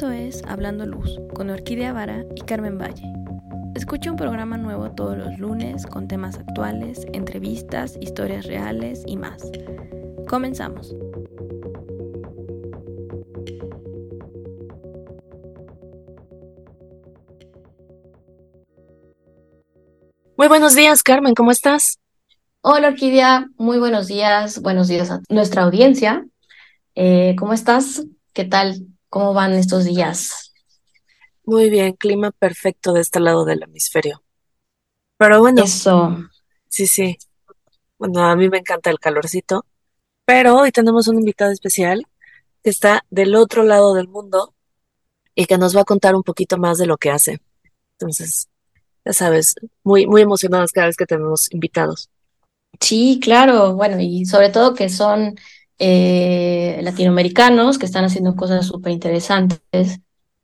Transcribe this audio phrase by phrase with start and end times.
[0.00, 3.04] Esto es Hablando Luz con Orquídea Vara y Carmen Valle.
[3.74, 9.42] Escucha un programa nuevo todos los lunes con temas actuales, entrevistas, historias reales y más.
[10.26, 10.94] Comenzamos.
[20.38, 21.98] Muy buenos días, Carmen, ¿cómo estás?
[22.62, 24.62] Hola, Orquídea, muy buenos días.
[24.62, 26.24] Buenos días a nuestra audiencia.
[26.94, 28.06] Eh, ¿Cómo estás?
[28.32, 28.86] ¿Qué tal?
[29.10, 30.52] ¿Cómo van estos días?
[31.44, 34.22] Muy bien, clima perfecto de este lado del hemisferio.
[35.18, 36.16] Pero bueno, Eso.
[36.68, 37.18] sí, sí.
[37.98, 39.66] Bueno, a mí me encanta el calorcito,
[40.24, 42.06] pero hoy tenemos un invitado especial
[42.62, 44.54] que está del otro lado del mundo
[45.34, 47.40] y que nos va a contar un poquito más de lo que hace.
[47.98, 48.48] Entonces,
[49.04, 52.10] ya sabes, muy, muy emocionados cada vez que tenemos invitados.
[52.80, 53.74] Sí, claro.
[53.74, 55.34] Bueno, y sobre todo que son
[55.82, 60.00] eh, latinoamericanos que están haciendo cosas súper interesantes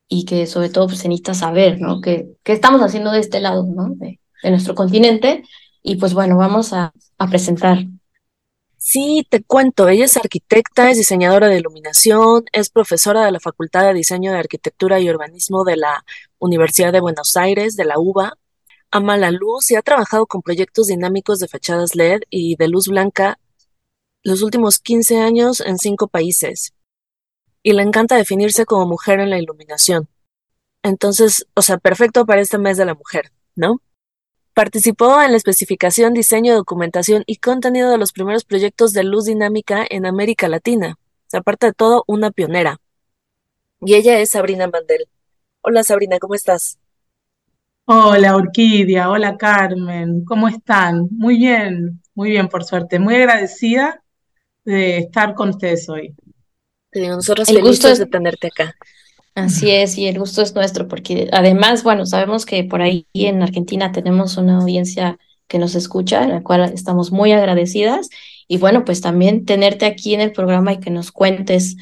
[0.08, 2.00] y que sobre todo pues, se necesita saber, ¿no?
[2.00, 3.90] ¿Qué, estamos haciendo de este lado, ¿no?
[3.90, 5.44] De, de nuestro continente.
[5.82, 7.84] Y pues bueno, vamos a, a presentar.
[8.78, 13.84] Sí, te cuento, ella es arquitecta, es diseñadora de iluminación, es profesora de la Facultad
[13.84, 16.02] de Diseño de Arquitectura y Urbanismo de la
[16.38, 18.38] Universidad de Buenos Aires, de la UBA.
[18.90, 22.88] Ama la luz y ha trabajado con proyectos dinámicos de fachadas LED y de luz
[22.88, 23.38] blanca
[24.26, 26.74] los últimos 15 años en cinco países.
[27.62, 30.08] Y le encanta definirse como mujer en la iluminación.
[30.82, 33.80] Entonces, o sea, perfecto para este mes de la mujer, ¿no?
[34.52, 39.86] Participó en la especificación, diseño, documentación y contenido de los primeros proyectos de luz dinámica
[39.88, 40.98] en América Latina.
[41.32, 42.80] Aparte de todo, una pionera.
[43.80, 45.06] Y ella es Sabrina Mandel.
[45.60, 46.80] Hola Sabrina, ¿cómo estás?
[47.84, 51.06] Hola Orquídea, hola Carmen, ¿cómo están?
[51.12, 54.02] Muy bien, muy bien por suerte, muy agradecida
[54.66, 56.14] de estar con ustedes hoy.
[56.92, 58.74] Nosotros El gusto es, de tenerte acá.
[59.34, 63.42] así es, y el gusto es nuestro, porque además, bueno, sabemos que por ahí en
[63.42, 68.08] Argentina tenemos una audiencia que nos escucha, en la cual estamos muy agradecidas.
[68.48, 71.76] Y bueno, pues también tenerte aquí en el programa y que nos cuentes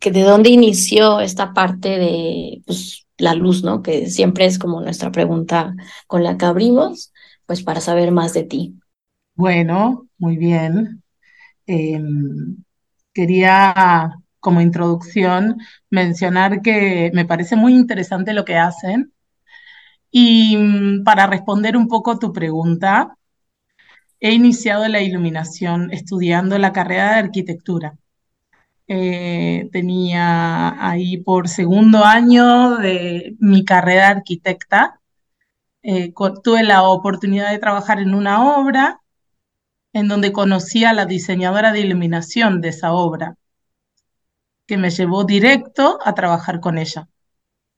[0.00, 3.82] que de dónde inició esta parte de pues, la luz, ¿no?
[3.82, 5.74] Que siempre es como nuestra pregunta
[6.06, 7.12] con la que abrimos,
[7.46, 8.74] pues para saber más de ti.
[9.34, 10.99] Bueno, muy bien.
[11.72, 12.64] Em,
[13.14, 15.58] quería, como introducción,
[15.90, 19.12] mencionar que me parece muy interesante lo que hacen.
[20.10, 23.16] Y mm, para responder un poco tu pregunta,
[24.20, 27.96] he iniciado la iluminación estudiando la carrera de arquitectura.
[28.88, 35.00] Eh, tenía ahí por segundo año de mi carrera de arquitecta,
[35.82, 36.12] eh,
[36.44, 38.99] tuve la oportunidad de trabajar en una obra
[39.92, 43.36] en donde conocí a la diseñadora de iluminación de esa obra,
[44.66, 47.08] que me llevó directo a trabajar con ella.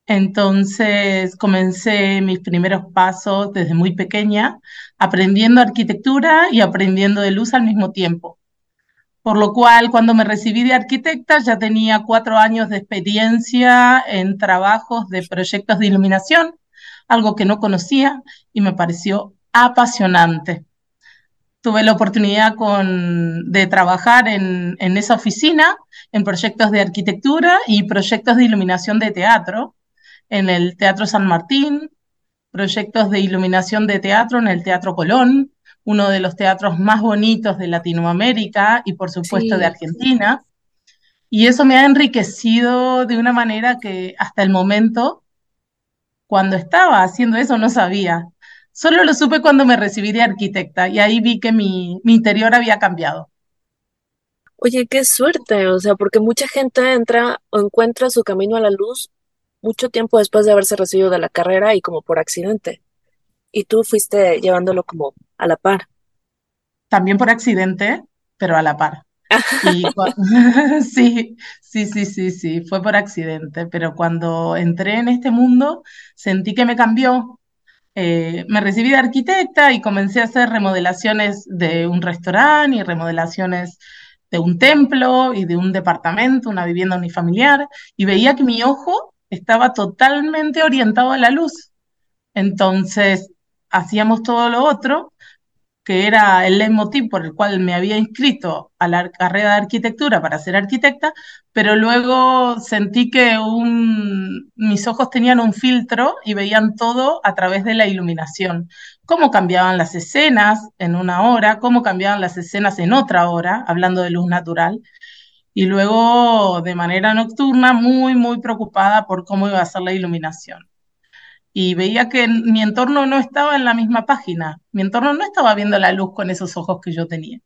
[0.06, 4.58] Entonces comencé mis primeros pasos desde muy pequeña,
[4.98, 8.38] aprendiendo arquitectura y aprendiendo de luz al mismo tiempo.
[9.22, 14.36] Por lo cual, cuando me recibí de arquitecta, ya tenía cuatro años de experiencia en
[14.36, 16.56] trabajos de proyectos de iluminación,
[17.06, 18.20] algo que no conocía
[18.52, 20.64] y me pareció apasionante.
[21.62, 25.76] Tuve la oportunidad con- de trabajar en, en esa oficina,
[26.12, 29.74] en proyectos de arquitectura y proyectos de iluminación de teatro,
[30.28, 31.90] en el Teatro San Martín,
[32.50, 35.52] proyectos de iluminación de teatro en el Teatro Colón,
[35.84, 40.44] uno de los teatros más bonitos de Latinoamérica y por supuesto de Argentina.
[41.30, 45.22] Y eso me ha enriquecido de una manera que hasta el momento,
[46.26, 48.28] cuando estaba haciendo eso, no sabía.
[48.72, 52.54] Solo lo supe cuando me recibí de arquitecta y ahí vi que mi, mi interior
[52.54, 53.30] había cambiado.
[54.56, 58.70] Oye, qué suerte, o sea, porque mucha gente entra o encuentra su camino a la
[58.70, 59.10] luz
[59.62, 62.82] mucho tiempo después de haberse recibido de la carrera y como por accidente.
[63.52, 65.88] Y tú fuiste llevándolo como a la par.
[66.88, 68.02] También por accidente,
[68.36, 69.04] pero a la par.
[69.64, 69.84] Y
[70.82, 75.82] sí, sí, sí, sí, sí, fue por accidente, pero cuando entré en este mundo
[76.14, 77.40] sentí que me cambió.
[77.94, 83.78] Eh, me recibí de arquitecta y comencé a hacer remodelaciones de un restaurante y remodelaciones
[84.30, 89.14] de un templo y de un departamento, una vivienda unifamiliar, y veía que mi ojo
[89.28, 91.72] estaba totalmente orientado a la luz.
[92.34, 93.30] Entonces,
[93.70, 95.11] hacíamos todo lo otro
[95.84, 100.20] que era el leitmotiv por el cual me había inscrito a la carrera de arquitectura
[100.22, 101.12] para ser arquitecta,
[101.52, 103.36] pero luego sentí que
[104.56, 108.68] mis ojos tenían un filtro y veían todo a través de la iluminación.
[109.06, 114.02] Cómo cambiaban las escenas en una hora, cómo cambiaban las escenas en otra hora, hablando
[114.02, 114.80] de luz natural.
[115.54, 120.68] y luego de manera nocturna muy, muy preocupada por cómo iba a ser la iluminación.
[121.52, 125.54] Y veía que mi entorno no estaba en la misma página, mi entorno no estaba
[125.54, 127.40] viendo la luz con esos ojos que yo tenía.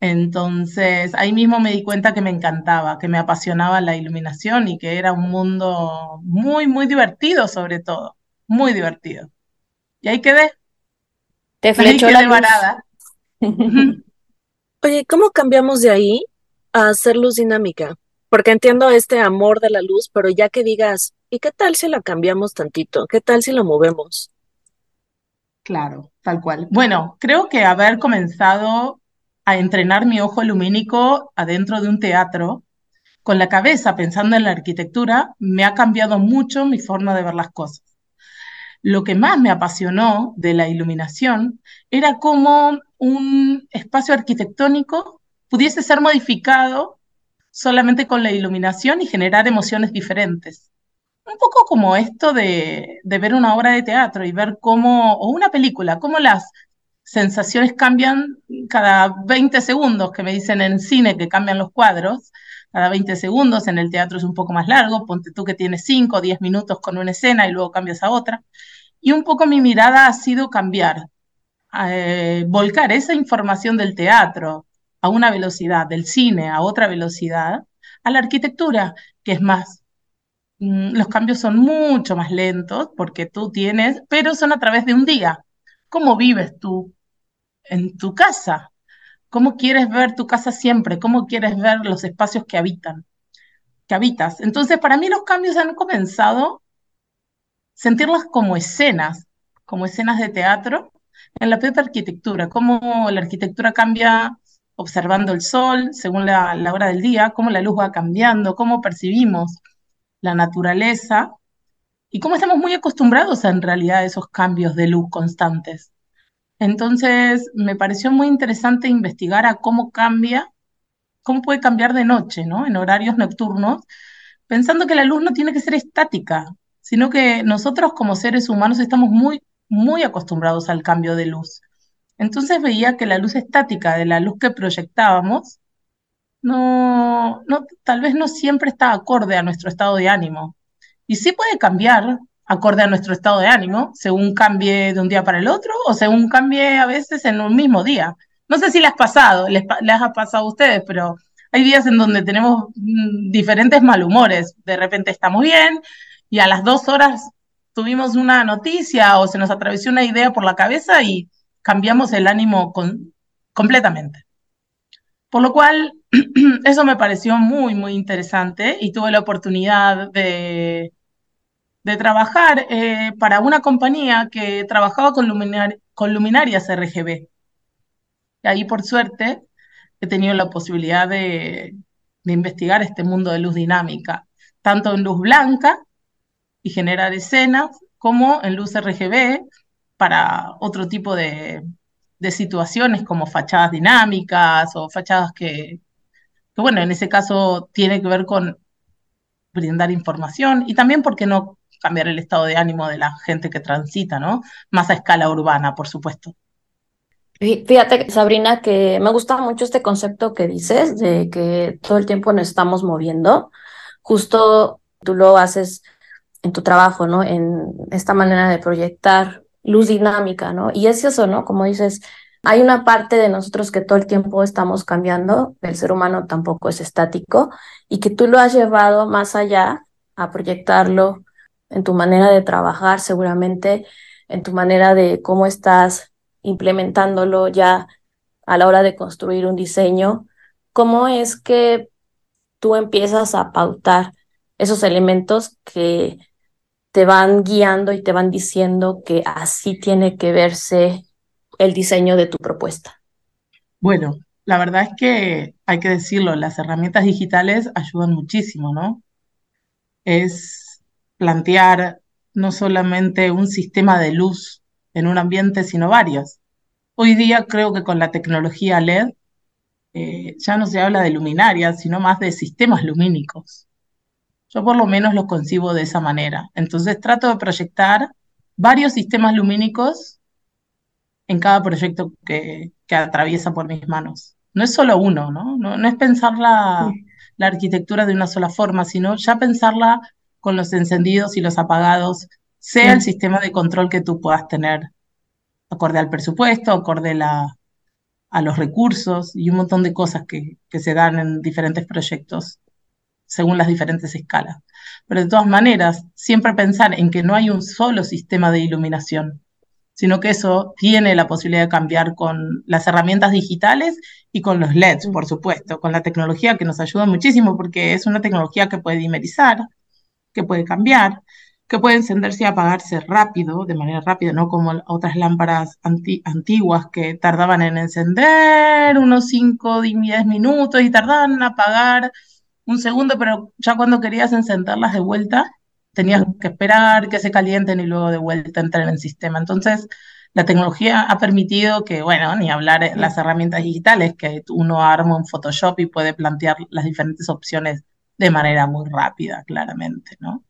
[0.00, 4.78] Entonces, ahí mismo me di cuenta que me encantaba, que me apasionaba la iluminación y
[4.78, 9.30] que era un mundo muy, muy divertido sobre todo, muy divertido.
[10.02, 10.52] Y ahí quedé.
[11.60, 12.84] Te flechó la varada.
[14.82, 16.24] Oye, ¿cómo cambiamos de ahí
[16.72, 17.96] a hacer luz dinámica?
[18.28, 21.88] Porque entiendo este amor de la luz, pero ya que digas, ¿y qué tal si
[21.88, 23.06] la cambiamos tantito?
[23.06, 24.30] ¿Qué tal si la movemos?
[25.62, 26.68] Claro, tal cual.
[26.70, 29.00] Bueno, creo que haber comenzado
[29.44, 32.62] a entrenar mi ojo lumínico adentro de un teatro,
[33.22, 37.34] con la cabeza pensando en la arquitectura, me ha cambiado mucho mi forma de ver
[37.34, 37.82] las cosas.
[38.82, 46.00] Lo que más me apasionó de la iluminación era cómo un espacio arquitectónico pudiese ser
[46.00, 47.00] modificado
[47.50, 50.70] solamente con la iluminación y generar emociones diferentes.
[51.26, 55.30] Un poco como esto de, de ver una obra de teatro y ver cómo, o
[55.30, 56.50] una película, cómo las
[57.02, 58.38] sensaciones cambian
[58.68, 62.32] cada 20 segundos, que me dicen en cine que cambian los cuadros,
[62.72, 65.84] cada 20 segundos, en el teatro es un poco más largo, ponte tú que tienes
[65.84, 68.44] 5 o 10 minutos con una escena y luego cambias a otra.
[69.00, 71.06] Y un poco mi mirada ha sido cambiar,
[71.88, 74.66] eh, volcar esa información del teatro
[75.00, 77.64] a una velocidad, del cine a otra velocidad,
[78.02, 78.94] a la arquitectura,
[79.24, 79.82] que es más,
[80.58, 85.04] los cambios son mucho más lentos porque tú tienes, pero son a través de un
[85.04, 85.44] día.
[85.88, 86.96] ¿Cómo vives tú?
[87.68, 88.72] en tu casa.
[89.28, 90.98] ¿Cómo quieres ver tu casa siempre?
[90.98, 93.04] ¿Cómo quieres ver los espacios que habitan?
[93.88, 94.40] Habitas.
[94.40, 96.62] Entonces, para mí los cambios han comenzado
[97.74, 99.26] sentirlos como escenas,
[99.64, 100.90] como escenas de teatro
[101.38, 104.38] en la propia arquitectura, cómo la arquitectura cambia
[104.74, 109.58] observando el sol según la hora del día, cómo la luz va cambiando, cómo percibimos
[110.20, 111.32] la naturaleza
[112.10, 115.92] y cómo estamos muy acostumbrados en realidad a esos cambios de luz constantes.
[116.58, 120.50] Entonces, me pareció muy interesante investigar a cómo cambia,
[121.22, 122.66] cómo puede cambiar de noche, ¿no?
[122.66, 123.82] En horarios nocturnos,
[124.46, 126.46] pensando que la luz no tiene que ser estática,
[126.80, 131.60] sino que nosotros como seres humanos estamos muy, muy acostumbrados al cambio de luz.
[132.18, 135.58] Entonces veía que la luz estática de la luz que proyectábamos
[136.42, 140.56] no, no, tal vez no siempre está acorde a nuestro estado de ánimo.
[141.06, 145.24] Y sí puede cambiar acorde a nuestro estado de ánimo, según cambie de un día
[145.24, 148.16] para el otro o según cambie a veces en un mismo día.
[148.48, 151.16] No sé si les ha pasado, les, ha pasado a ustedes, pero
[151.52, 154.54] hay días en donde tenemos mm, diferentes malhumores.
[154.64, 155.80] De repente estamos bien
[156.30, 157.30] y a las dos horas
[157.72, 161.28] tuvimos una noticia o se nos atravesó una idea por la cabeza y
[161.62, 162.72] cambiamos el ánimo
[163.52, 164.25] completamente.
[165.30, 165.92] Por lo cual,
[166.64, 170.92] eso me pareció muy, muy interesante y tuve la oportunidad de,
[171.84, 175.28] de trabajar eh, para una compañía que trabajaba con,
[175.94, 177.28] con luminarias RGB.
[178.42, 179.42] Y ahí, por suerte,
[180.00, 181.76] he tenido la posibilidad de,
[182.24, 184.26] investigar este mundo de luz dinámica,
[184.62, 185.78] tanto en luz blanca
[186.62, 189.46] y generar escenas, como en luz RGB
[189.96, 191.62] para otro tipo de,
[192.30, 195.80] situaciones como fachadas dinámicas o fachadas que,
[196.56, 198.58] bueno, en ese caso tiene que ver con
[199.52, 203.60] brindar información y también porque no cambiar el estado de ánimo de la gente que
[203.60, 204.42] transita, ¿no?
[204.70, 206.34] Más a escala urbana, por supuesto.
[207.38, 212.32] Fíjate, Sabrina, que me gusta mucho este concepto que dices de que todo el tiempo
[212.32, 213.50] nos estamos moviendo.
[214.00, 215.82] Justo tú lo haces
[216.42, 217.22] en tu trabajo, ¿no?
[217.22, 220.70] En esta manera de proyectar luz dinámica, ¿no?
[220.72, 221.44] Y es eso, ¿no?
[221.44, 222.00] Como dices,
[222.42, 226.68] hay una parte de nosotros que todo el tiempo estamos cambiando, el ser humano tampoco
[226.68, 227.50] es estático,
[227.88, 231.24] y que tú lo has llevado más allá a proyectarlo
[231.68, 233.86] en tu manera de trabajar, seguramente
[234.28, 237.88] en tu manera de cómo estás implementándolo ya
[238.46, 240.26] a la hora de construir un diseño,
[240.72, 241.88] cómo es que
[242.60, 244.12] tú empiezas a pautar
[244.58, 246.18] esos elementos que
[246.96, 251.02] te van guiando y te van diciendo que así tiene que verse
[251.58, 253.02] el diseño de tu propuesta.
[253.80, 259.02] Bueno, la verdad es que hay que decirlo, las herramientas digitales ayudan muchísimo, ¿no?
[260.06, 260.82] Es
[261.18, 262.00] plantear
[262.32, 264.62] no solamente un sistema de luz
[264.94, 266.38] en un ambiente, sino varios.
[266.94, 269.08] Hoy día creo que con la tecnología LED
[269.92, 273.65] eh, ya no se habla de luminarias, sino más de sistemas lumínicos.
[274.56, 276.48] Yo por lo menos los concibo de esa manera.
[276.54, 278.10] Entonces trato de proyectar
[278.56, 280.18] varios sistemas lumínicos
[281.26, 284.34] en cada proyecto que, que atraviesa por mis manos.
[284.54, 285.58] no es solo uno, ¿no?
[285.58, 286.90] No, es pensar la,
[287.36, 290.00] la arquitectura de una sola forma, sino ya pensarla
[290.40, 292.26] con los encendidos y los apagados,
[292.58, 294.90] sea el sistema de control que tú puedas tener,
[295.68, 297.58] acorde al presupuesto, acorde la,
[298.30, 302.58] a los recursos y un montón de cosas que, que se dan en diferentes proyectos
[303.26, 304.58] según las diferentes escalas.
[305.06, 309.42] Pero de todas maneras, siempre pensar en que no hay un solo sistema de iluminación,
[309.94, 313.98] sino que eso tiene la posibilidad de cambiar con las herramientas digitales
[314.30, 318.06] y con los LEDs, por supuesto, con la tecnología que nos ayuda muchísimo porque es
[318.06, 319.58] una tecnología que puede dimerizar,
[320.34, 321.22] que puede cambiar,
[321.68, 327.14] que puede encenderse y apagarse rápido, de manera rápida, no como otras lámparas antiguas que
[327.14, 332.12] tardaban en encender unos 5 o 10 minutos y tardaban en apagar
[332.66, 335.50] un segundo, pero ya cuando querías encenderlas de vuelta,
[335.92, 339.38] tenías que esperar que se calienten y luego de vuelta entrar en el sistema.
[339.38, 339.88] Entonces,
[340.34, 345.26] la tecnología ha permitido que, bueno, ni hablar las herramientas digitales, que uno arma un
[345.26, 347.84] Photoshop y puede plantear las diferentes opciones
[348.18, 350.44] de manera muy rápida, claramente, ¿no?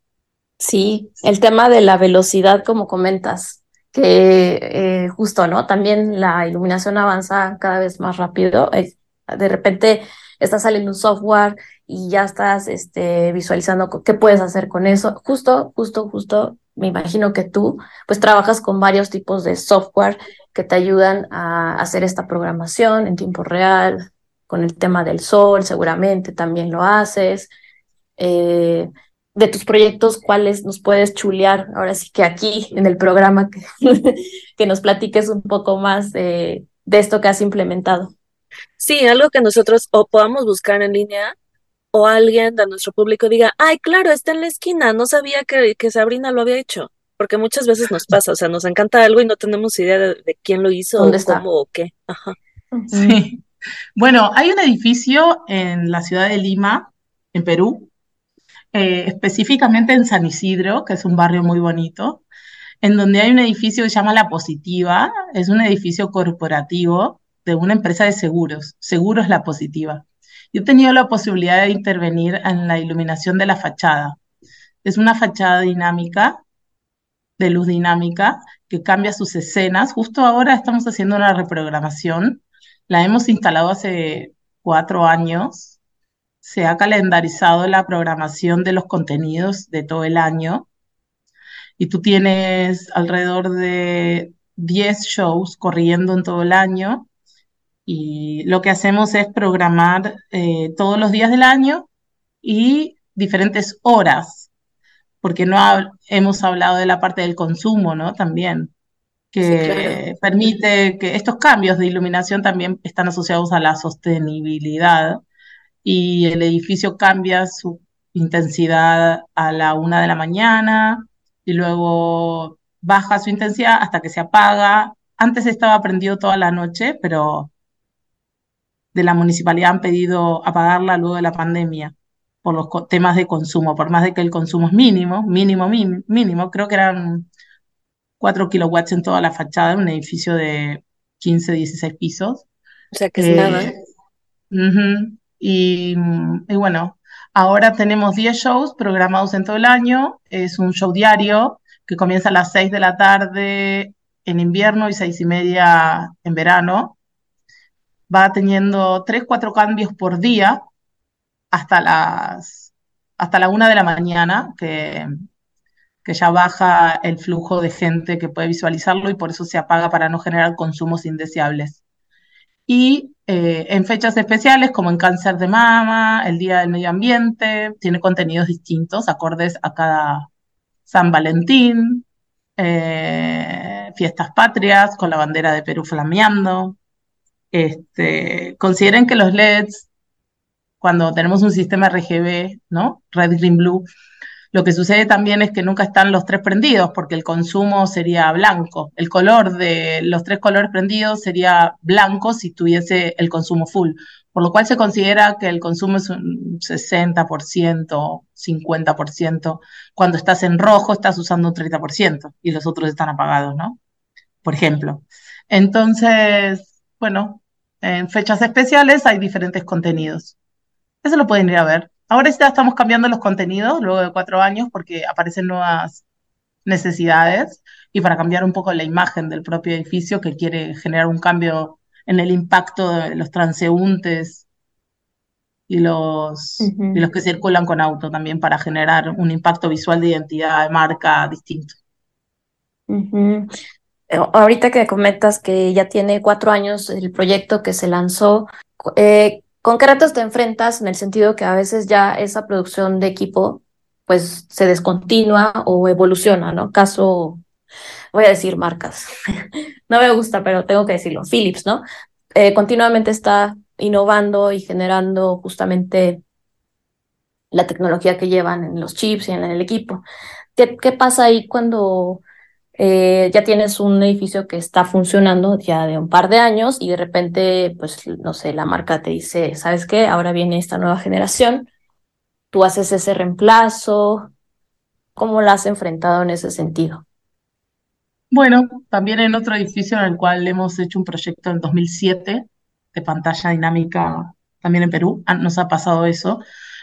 [0.59, 5.67] Sí, el tema de la velocidad, como comentas, que eh, justo, ¿no?
[5.67, 8.71] También la iluminación avanza cada vez más rápido.
[8.73, 10.03] de repente
[10.41, 15.15] está saliendo un software y ya estás este, visualizando qué puedes hacer con eso.
[15.25, 20.19] Justo, justo, justo, me imagino que tú pues trabajas con varios tipos de software
[20.53, 24.13] que te ayudan a hacer esta programación en tiempo real,
[24.47, 27.49] con el tema del sol, seguramente también lo haces.
[28.17, 28.89] Eh,
[29.35, 33.51] de tus proyectos, ¿cuáles nos puedes chulear ahora sí que aquí en el programa
[34.57, 38.15] que, nos platiques un poco más de esto que has implementado?
[38.77, 41.37] Sí, algo que nosotros o podamos buscar en línea
[41.91, 45.75] o alguien de nuestro público diga, ay, claro, está en la esquina, no sabía que,
[45.77, 46.91] que Sabrina lo había hecho.
[47.17, 50.39] Porque muchas veces nos pasa, o sea, nos encanta algo y no tenemos idea de,
[50.43, 51.95] quién lo hizo, o cómo o qué.
[52.07, 52.35] Ajá.
[52.89, 53.43] Sí.
[53.95, 56.93] Bueno, hay un edificio en la ciudad de Lima,
[57.33, 57.91] en Perú,
[58.73, 62.23] eh, específicamente en San Isidro, que es un barrio muy bonito,
[62.81, 67.55] en donde hay un edificio que se llama La Positiva, es un edificio corporativo de
[67.55, 70.05] una empresa de seguros, Seguros La Positiva.
[70.53, 74.19] Yo he tenido la posibilidad de intervenir en la iluminación de la fachada.
[74.85, 76.45] Es una fachada dinámica,
[77.39, 79.93] de luz dinámica, que cambia sus escenas.
[79.93, 82.43] Justo ahora estamos haciendo una reprogramación.
[82.89, 85.81] La hemos instalado hace cuatro años.
[86.41, 90.69] Se ha calendarizado la programación de los contenidos de todo el año.
[91.79, 97.09] Y tú tienes alrededor de 10 shows corriendo en todo el año
[97.87, 101.89] y lo que hacemos es programar eh, todos los días del año
[102.43, 104.51] y diferentes horas,
[105.21, 105.57] porque no
[106.09, 108.13] hemos hablado de la parte del consumo, ¿no?
[108.13, 108.75] También,
[109.31, 115.19] que permite que estos cambios de iluminación también están asociados a la sostenibilidad
[115.83, 117.81] y el edificio cambia su
[118.15, 121.07] intensidad a la una de la mañana
[121.45, 124.95] y luego baja su intensidad hasta que se apaga.
[125.17, 127.51] Antes estaba prendido toda la noche, pero
[128.97, 131.95] de la municipalidad han pedido apagarla luego de la pandemia
[132.43, 136.51] por los temas de consumo, por más de que el consumo es mínimo, mínimo, mínimo,
[136.51, 137.31] creo que eran
[138.19, 140.85] 4 kilowatts en toda la fachada de un edificio de
[141.19, 142.45] 15, 16 pisos.
[142.93, 143.63] O sea que es nada.
[143.63, 143.75] Eh,
[145.39, 145.97] y,
[146.49, 146.99] y, bueno,
[147.35, 150.21] ahora tenemos 10 shows programados en todo el año.
[150.31, 154.93] Es un show diario que comienza a las 6 de la tarde en invierno y
[154.95, 156.96] 6 y media en verano
[158.15, 160.63] va teniendo tres, cuatro cambios por día
[161.51, 162.67] hasta las
[163.19, 165.07] hasta la una de la mañana, que,
[166.05, 169.91] que ya baja el flujo de gente que puede visualizarlo y por eso se apaga
[169.91, 171.83] para no generar consumos indeseables.
[172.67, 177.73] Y eh, en fechas especiales, como en cáncer de mama, el Día del Medio Ambiente,
[177.81, 180.29] tiene contenidos distintos, acordes a cada
[180.85, 182.05] San Valentín,
[182.57, 186.77] eh, fiestas patrias con la bandera de Perú flameando,
[187.51, 189.89] este, consideren que los LEDs,
[190.79, 193.03] cuando tenemos un sistema RGB, ¿no?
[193.11, 193.85] Red, Green, Blue,
[194.57, 198.33] lo que sucede también es que nunca están los tres prendidos porque el consumo sería
[198.33, 198.91] blanco.
[198.97, 203.91] El color de los tres colores prendidos sería blanco si tuviese el consumo full.
[204.33, 209.61] Por lo cual se considera que el consumo es un 60%, 50%.
[209.95, 213.79] Cuando estás en rojo estás usando un 30% y los otros están apagados, ¿no?
[214.43, 215.03] Por ejemplo.
[215.49, 217.43] Entonces, bueno,
[217.81, 220.37] en fechas especiales hay diferentes contenidos.
[221.03, 221.91] Eso lo pueden ir a ver.
[222.09, 226.05] Ahora ya estamos cambiando los contenidos luego de cuatro años porque aparecen nuevas
[226.65, 227.63] necesidades
[227.93, 231.79] y para cambiar un poco la imagen del propio edificio que quiere generar un cambio
[232.07, 234.47] en el impacto de los transeúntes
[235.69, 240.09] y los, y los que circulan con auto también para generar un impacto visual de
[240.09, 241.75] identidad de marca distinto.
[243.13, 243.47] Eh,
[244.09, 248.47] ahorita que comentas que ya tiene cuatro años el proyecto que se lanzó,
[248.97, 253.01] eh, ¿con qué retos te enfrentas en el sentido que a veces ya esa producción
[253.01, 253.63] de equipo
[254.05, 256.71] pues se descontinúa o evoluciona, ¿no?
[256.71, 257.41] Caso,
[258.13, 259.09] voy a decir marcas,
[259.89, 261.83] no me gusta, pero tengo que decirlo, Philips, ¿no?
[262.35, 266.23] Eh, continuamente está innovando y generando justamente
[267.51, 270.03] la tecnología que llevan en los chips y en el equipo.
[270.55, 272.21] ¿Qué, qué pasa ahí cuando
[272.79, 276.91] eh, ya tienes un edificio que está funcionando ya de un par de años y
[276.91, 280.07] de repente, pues, no sé, la marca te dice, ¿sabes qué?
[280.07, 281.71] Ahora viene esta nueva generación,
[282.51, 284.31] tú haces ese reemplazo,
[285.15, 287.07] ¿cómo la has enfrentado en ese sentido?
[288.31, 292.47] Bueno, también en otro edificio en el cual hemos hecho un proyecto en 2007
[292.95, 296.41] de pantalla dinámica, también en Perú, ah, nos ha pasado eso.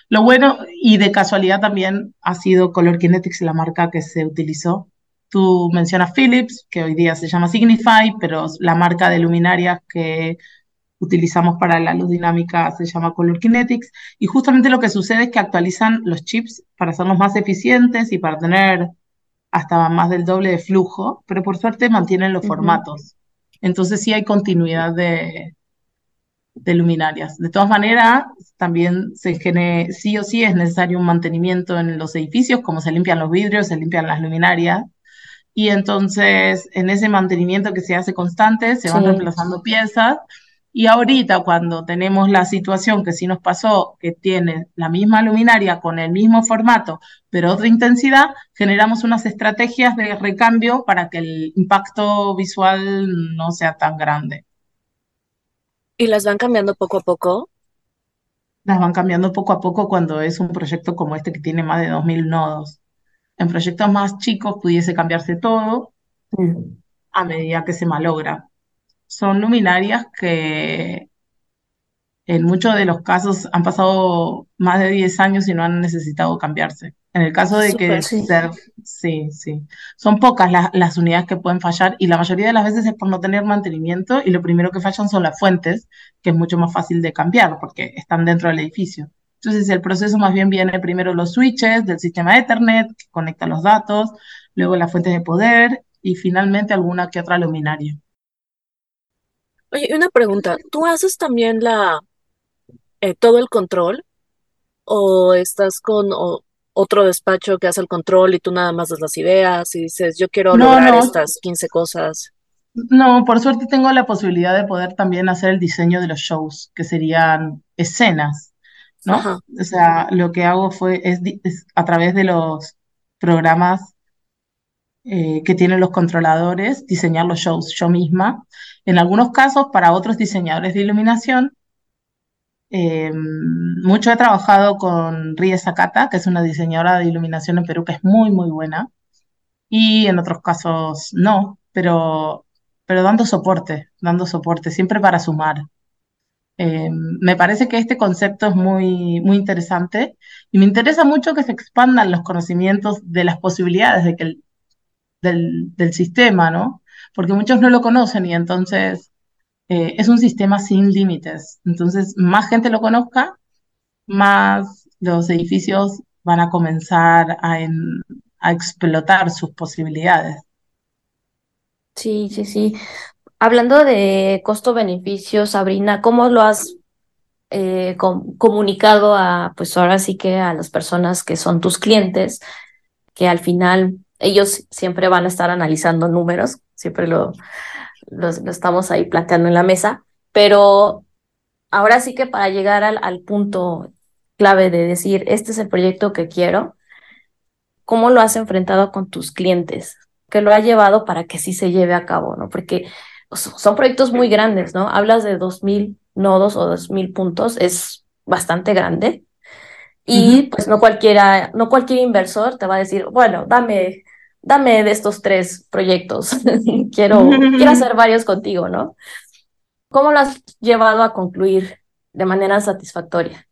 [0.09, 4.89] Lo bueno, y de casualidad también, ha sido Color Kinetics la marca que se utilizó
[5.33, 10.37] Tú mencionas Philips, que hoy día se llama Signify, pero la marca de luminarias que
[10.99, 13.91] utilizamos para la luz dinámica se llama Color Kinetics.
[14.19, 18.19] Y justamente lo que sucede es que actualizan los chips para hacerlos más eficientes y
[18.19, 18.89] para tener
[19.49, 23.15] hasta más del doble de flujo, pero por suerte mantienen los formatos.
[23.59, 25.55] Entonces sí hay continuidad de,
[26.53, 27.37] de luminarias.
[27.39, 28.25] De todas maneras,
[28.57, 32.91] también se genera, sí o sí es necesario un mantenimiento en los edificios, como se
[32.91, 34.83] limpian los vidrios, se limpian las luminarias,
[35.53, 40.17] y entonces en ese mantenimiento que se hace constante se van reemplazando piezas
[40.75, 45.79] y ahorita cuando tenemos la situación que sí nos pasó, que tiene la misma luminaria
[45.79, 51.53] con el mismo formato, pero otra intensidad, generamos unas estrategias de recambio para que el
[51.55, 54.45] impacto visual no sea tan grande.
[55.95, 57.49] ¿Y las van cambiando poco a poco?
[58.63, 61.81] Las van cambiando poco a poco cuando es un proyecto como este que tiene más
[61.81, 62.79] de 2.000 nodos.
[63.37, 65.93] En proyectos más chicos pudiese cambiarse todo
[67.11, 68.49] a medida que se malogra.
[69.07, 71.09] Son luminarias que
[72.25, 76.37] en muchos de los casos han pasado más de 10 años y no han necesitado
[76.37, 76.95] cambiarse.
[77.11, 78.23] En el caso de que sí.
[78.25, 78.49] Ser,
[78.83, 79.61] sí, sí.
[79.97, 83.09] Son pocas las unidades que pueden fallar y la mayoría de las veces es por
[83.09, 85.87] no tener mantenimiento y lo primero que fallan son las fuentes,
[86.21, 89.11] que es mucho más fácil de cambiar porque están dentro del edificio.
[89.43, 93.61] Entonces el proceso más bien viene primero los switches del sistema Ethernet que conecta los
[93.61, 94.09] datos,
[94.55, 97.97] luego las fuentes de poder y finalmente alguna que otra luminaria.
[99.69, 101.99] Oye, una pregunta, ¿tú haces también la
[103.01, 104.05] eh, todo el control
[104.85, 106.07] o estás con
[106.71, 110.17] otro despacho que hace el control y tú nada más das las ideas y dices,
[110.17, 112.31] yo quiero lograr estas 15 cosas?
[112.73, 116.71] No, por suerte tengo la posibilidad de poder también hacer el diseño de los shows,
[116.73, 118.52] que serían escenas.
[119.05, 119.39] ¿No?
[119.59, 121.21] O sea, lo que hago fue, es,
[121.75, 122.75] a través de los
[123.19, 123.93] programas
[125.05, 128.45] eh, que tienen los controladores, diseñar los shows yo misma.
[128.85, 131.53] En algunos casos, para otros diseñadores de iluminación,
[132.69, 137.85] eh, mucho he trabajado con Rie Sakata, que es una diseñadora de iluminación en Perú
[137.85, 138.89] que es muy, muy buena.
[139.69, 142.45] Y en otros casos no, pero,
[142.85, 145.63] pero dando soporte, dando soporte, siempre para sumar.
[146.57, 150.17] Eh, me parece que este concepto es muy, muy interesante
[150.51, 154.35] y me interesa mucho que se expandan los conocimientos de las posibilidades de que
[155.21, 156.83] del, del, sistema, ¿no?
[157.15, 159.11] Porque muchos no lo conocen y entonces
[159.69, 161.59] eh, es un sistema sin límites.
[161.65, 163.39] Entonces, más gente lo conozca,
[164.05, 167.57] más los edificios van a comenzar a,
[168.39, 170.41] a explotar sus posibilidades.
[171.95, 172.75] Sí, sí, sí.
[173.45, 176.77] Hablando de costo-beneficio, Sabrina, ¿cómo lo has
[177.49, 182.39] eh, comunicado a, pues ahora sí que a las personas que son tus clientes,
[183.13, 187.33] que al final ellos siempre van a estar analizando números, siempre lo,
[188.07, 191.03] lo, estamos ahí planteando en la mesa, pero
[191.69, 193.91] ahora sí que para llegar al, al punto
[194.37, 196.77] clave de decir, este es el proyecto que quiero,
[197.83, 199.97] ¿cómo lo has enfrentado con tus clientes?
[200.29, 202.37] ¿Qué lo ha llevado para que sí se lleve a cabo?
[202.37, 202.47] ¿no?
[202.47, 202.87] Porque
[203.35, 204.87] son proyectos muy grandes, ¿no?
[204.87, 209.23] Hablas de 2.000 nodos o 2.000 puntos, es bastante grande.
[210.05, 214.03] Y pues no cualquiera, no cualquier inversor te va a decir, bueno, dame,
[214.41, 216.31] dame de estos tres proyectos,
[216.93, 218.95] quiero, quiero hacer varios contigo, ¿no?
[219.89, 221.79] ¿Cómo lo has llevado a concluir
[222.11, 223.47] de manera satisfactoria?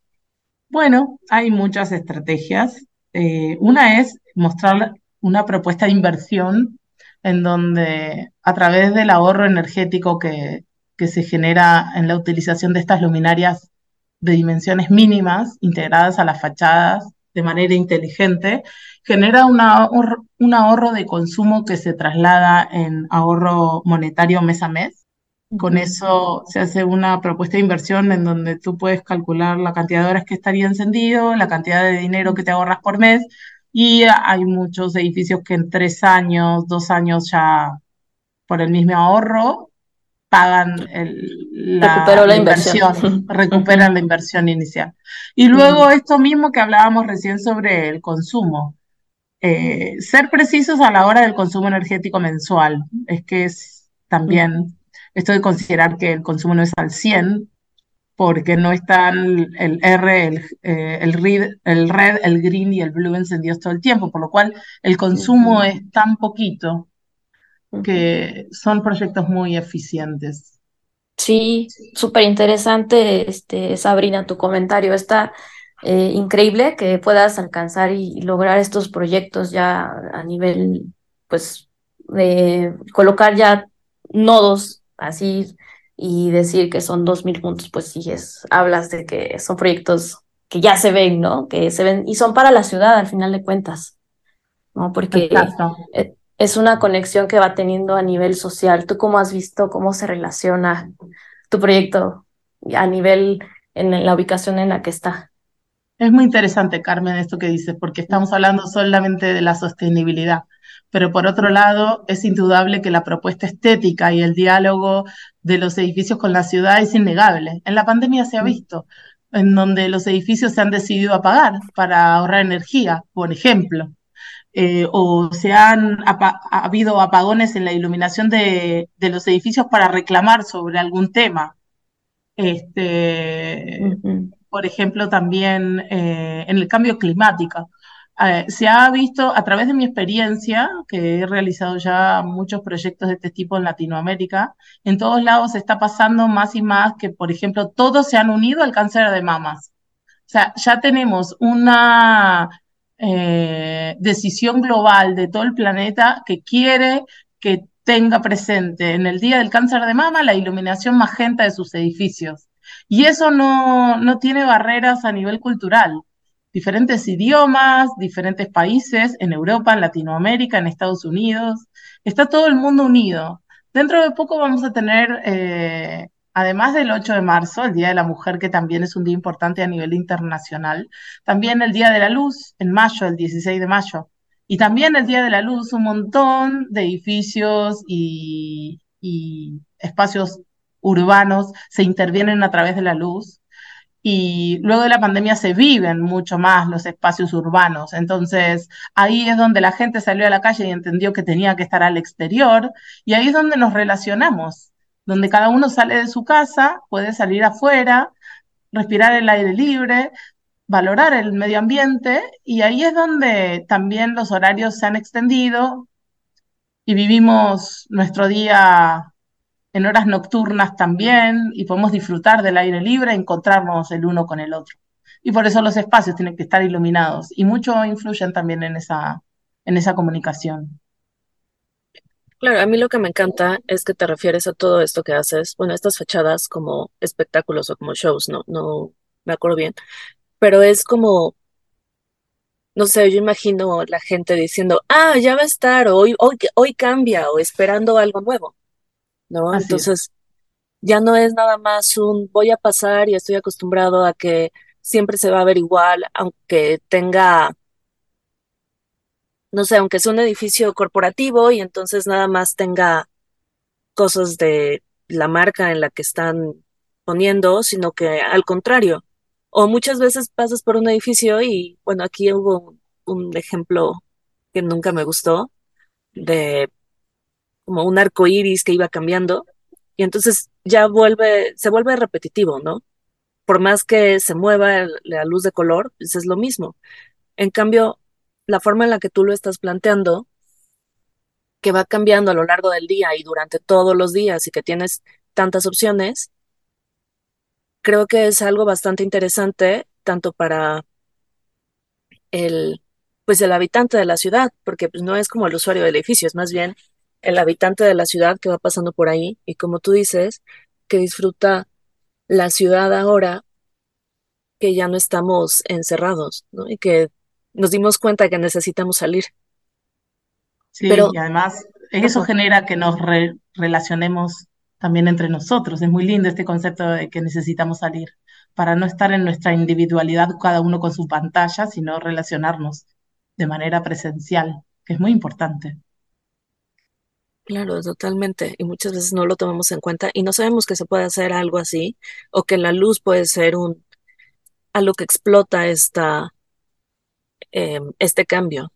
[0.70, 2.86] Bueno, hay muchas estrategias.
[3.14, 6.80] Eh, una es mostrar una propuesta de inversión
[7.24, 10.66] en donde a través del ahorro energético que,
[10.98, 13.72] que se genera en la utilización de estas luminarias
[14.20, 18.64] de dimensiones mínimas integradas a las fachadas de manera inteligente,
[19.04, 19.60] genera un
[20.54, 25.06] ahorro de consumo que se traslada en ahorro monetario mes a mes.
[25.58, 30.04] Con eso se hace una propuesta de inversión en donde tú puedes calcular la cantidad
[30.04, 33.26] de horas que estaría encendido, la cantidad de dinero que te ahorras por mes,
[33.72, 37.78] y hay muchos edificios que en tres años, dos años ya
[38.48, 39.70] por el mismo ahorro
[40.30, 40.88] pagan
[41.52, 44.94] la, inversión, recuperan la inversión inicial.
[45.36, 48.78] Y luego esto mismo que hablábamos recién sobre el consumo.
[49.42, 52.86] Eh, ser precisos a la hora del consumo energético mensual.
[53.08, 54.78] Es que es también
[55.14, 57.51] esto de considerar que el consumo no es al 100,
[58.22, 62.92] porque no están el R, el, eh, el, red, el red, el green y el
[62.92, 64.54] blue encendidos todo el tiempo, por lo cual
[64.84, 66.88] el consumo es tan poquito
[67.84, 70.60] que son proyectos muy eficientes.
[71.18, 74.94] Sí, súper interesante, este, Sabrina, tu comentario.
[74.94, 75.34] Está
[75.82, 80.94] eh, increíble que puedas alcanzar y, lograr estos proyectos ya a nivel,
[81.28, 83.66] pues, de colocar ya
[84.14, 85.58] nodos así
[86.04, 90.18] y decir que son dos mil puntos, pues sí, es, hablas de que son proyectos
[90.50, 91.48] que ya se ven, ¿no?
[91.48, 94.00] Que se ven y son para la ciudad al final de cuentas,
[94.74, 94.92] ¿no?
[94.94, 95.30] Porque
[96.40, 98.88] es una conexión que va teniendo a nivel social.
[98.88, 100.92] ¿Tú cómo has visto cómo se relaciona
[101.50, 102.26] tu proyecto
[102.76, 103.40] a nivel
[103.76, 105.32] en la ubicación en la que está?
[106.00, 110.46] Es muy interesante, Carmen, esto que dices, porque estamos hablando solamente de la sostenibilidad,
[110.90, 115.06] pero por otro lado, es indudable que la propuesta estética y el diálogo
[115.44, 117.62] de los edificios con la ciudad es innegable.
[117.66, 118.46] En la pandemia se ha mm.
[118.46, 118.86] visto,
[119.32, 123.92] en donde los edificios se han decidido apagar para ahorrar energía, por ejemplo.
[124.54, 130.44] Eh, o se han ha habido apagones en la iluminación de, los edificios para reclamar
[130.44, 131.56] sobre algún tema.
[132.36, 133.80] Este,
[134.50, 137.70] Por ejemplo, también eh, en el cambio climático.
[138.24, 143.08] Eh, se ha visto a través de mi experiencia, que he realizado ya muchos proyectos
[143.08, 147.10] de este tipo en Latinoamérica, en todos lados se está pasando más y más que,
[147.10, 149.72] por ejemplo, todos se han unido al cáncer de mamas.
[150.06, 152.50] O sea, ya tenemos una
[152.98, 157.04] eh, decisión global de todo el planeta que quiere
[157.40, 161.74] que tenga presente en el Día del Cáncer de Mama la iluminación magenta de sus
[161.74, 162.48] edificios.
[162.88, 166.04] Y eso no, no tiene barreras a nivel cultural.
[166.54, 171.66] Diferentes idiomas, diferentes países, en Europa, en Latinoamérica, en Estados Unidos,
[172.04, 173.42] está todo el mundo unido.
[173.74, 177.94] Dentro de poco vamos a tener eh, además del 8 de marzo, el Día de
[177.96, 180.90] la Mujer, que también es un día importante a nivel internacional,
[181.24, 184.10] también el Día de la Luz, en mayo, el 16 de mayo,
[184.48, 188.80] y también el Día de la Luz, un montón de edificios y,
[189.80, 190.40] espacios
[190.82, 193.41] urbanos se intervienen a través de la luz.
[194.04, 197.94] Y luego de la pandemia se viven mucho más los espacios urbanos.
[197.94, 201.64] Entonces, ahí es donde la gente salió a la calle y entendió que tenía que
[201.64, 202.72] estar al exterior.
[203.06, 204.72] Y ahí es donde nos relacionamos
[205.06, 208.14] donde cada uno sale de su casa, puede salir afuera,
[208.72, 210.12] respirar el aire libre,
[210.68, 215.88] valorar el medio ambiente y ahí es donde también los horarios se han extendido
[216.86, 219.11] y vivimos nuestro día
[219.74, 224.54] en horas nocturnas también y podemos disfrutar del aire libre, encontrarnos el uno con el
[224.54, 224.78] otro.
[225.24, 229.22] Y por eso los espacios tienen que estar iluminados y mucho influyen también en esa,
[229.66, 230.80] en esa comunicación.
[232.40, 235.14] Claro, a mí lo que me encanta es que te refieres a todo esto que
[235.14, 238.94] haces, bueno, estas fachadas como espectáculos o como shows, no, no
[239.26, 239.74] me acuerdo bien,
[240.40, 241.36] pero es como,
[242.76, 246.74] no sé, yo imagino la gente diciendo, ah, ya va a estar, hoy, hoy, hoy
[246.74, 248.56] cambia, o esperando algo nuevo,
[249.32, 249.54] ¿no?
[249.54, 250.12] Entonces,
[250.82, 255.18] ya no es nada más un voy a pasar y estoy acostumbrado a que siempre
[255.18, 257.56] se va a ver igual, aunque tenga
[259.52, 263.10] no sé, aunque sea un edificio corporativo y entonces nada más tenga
[263.94, 266.64] cosas de la marca en la que están
[267.04, 269.04] poniendo, sino que al contrario.
[269.50, 274.04] O muchas veces pasas por un edificio y, bueno, aquí hubo un, ejemplo
[274.54, 275.52] que nunca me gustó,
[276.14, 276.70] de
[277.66, 279.46] como un arco iris que iba cambiando,
[279.98, 282.82] y entonces ya vuelve, se vuelve repetitivo, ¿no?
[283.46, 286.76] Por más que se mueva la luz de color, pues es lo mismo.
[287.38, 288.00] En cambio,
[288.48, 290.28] la forma en la que tú lo estás planteando,
[291.62, 294.64] que va cambiando a lo largo del día y durante todos los días y que
[294.64, 296.32] tienes tantas opciones,
[297.82, 300.84] creo que es algo bastante interesante tanto para
[302.32, 302.82] el
[303.26, 306.28] pues el habitante de la ciudad, porque pues no es como el usuario del edificio,
[306.28, 306.76] es más bien
[307.22, 310.42] el habitante de la ciudad que va pasando por ahí y como tú dices,
[310.88, 311.68] que disfruta
[312.28, 313.44] la ciudad ahora
[314.60, 316.70] que ya no estamos encerrados, ¿no?
[316.70, 317.10] Y que
[317.54, 319.26] nos dimos cuenta que necesitamos salir.
[320.72, 322.96] Sí, y además eso genera que nos
[323.54, 325.82] relacionemos también entre nosotros.
[325.82, 328.10] Es muy lindo este concepto de que necesitamos salir
[328.54, 332.86] para no estar en nuestra individualidad cada uno con su pantalla, sino relacionarnos
[333.38, 335.78] de manera presencial, que es muy importante.
[337.46, 338.56] Claro, totalmente.
[338.58, 341.34] Y muchas veces no lo tomamos en cuenta y no sabemos que se puede hacer
[341.34, 341.98] algo así
[342.32, 343.84] o que la luz puede ser un
[344.74, 346.34] algo que explota esta,
[347.52, 348.72] em, este cambio.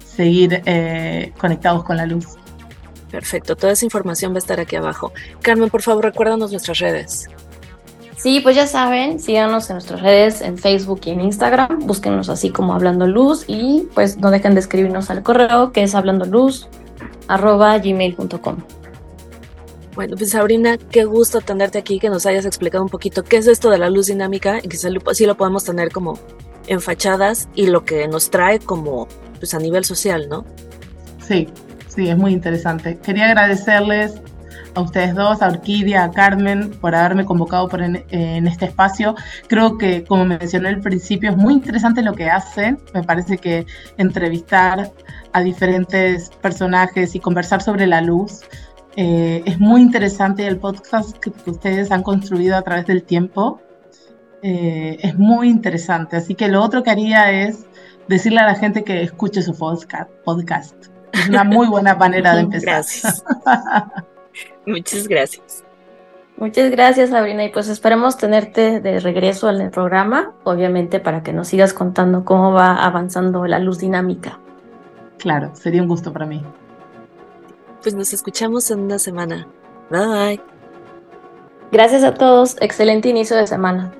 [0.05, 2.27] seguir eh, conectados con la luz.
[3.11, 5.13] Perfecto, toda esa información va a estar aquí abajo.
[5.41, 7.29] Carmen, por favor, recuérdanos nuestras redes.
[8.17, 12.49] Sí, pues ya saben, síganos en nuestras redes, en Facebook y en Instagram, búsquenos así
[12.49, 16.67] como Hablando Luz y pues no dejen de escribirnos al correo que es hablandoluz
[17.27, 18.57] arroba gmail.com.
[19.97, 23.47] Bueno, pues Sabrina, qué gusto tenerte aquí, que nos hayas explicado un poquito qué es
[23.47, 26.19] esto de la luz dinámica y que sí lo podemos tener como
[26.67, 29.07] en fachadas y lo que nos trae como
[29.39, 30.45] pues a nivel social, ¿no?
[31.19, 31.49] Sí,
[31.87, 32.99] sí, es muy interesante.
[32.99, 34.21] Quería agradecerles
[34.75, 39.15] a ustedes dos, a Orquídea, a Carmen, por haberme convocado por en, en, este espacio.
[39.47, 42.77] Creo que, como mencioné al principio, es muy interesante lo que hacen.
[42.93, 43.65] Me parece que
[43.97, 44.91] entrevistar
[45.33, 48.41] a diferentes personajes y conversar sobre la luz
[48.99, 53.61] eh, es muy interesante el podcast que ustedes han construido a través del tiempo.
[54.41, 56.17] Eh, es muy interesante.
[56.17, 57.67] Así que lo otro que haría es
[58.07, 60.75] decirle a la gente que escuche su podcast.
[61.13, 62.73] Es una muy buena manera de empezar.
[62.73, 63.23] Gracias.
[64.65, 65.63] Muchas gracias.
[66.37, 67.45] Muchas gracias, Sabrina.
[67.45, 72.25] Y pues esperemos tenerte de regreso en el programa, obviamente para que nos sigas contando
[72.25, 74.39] cómo va avanzando la luz dinámica.
[75.19, 76.43] Claro, sería un gusto para mí.
[77.87, 79.47] Pues nos escuchamos en una semana.
[79.89, 80.41] Bye.
[81.71, 82.57] Gracias a todos.
[82.59, 83.93] Excelente inicio de semana.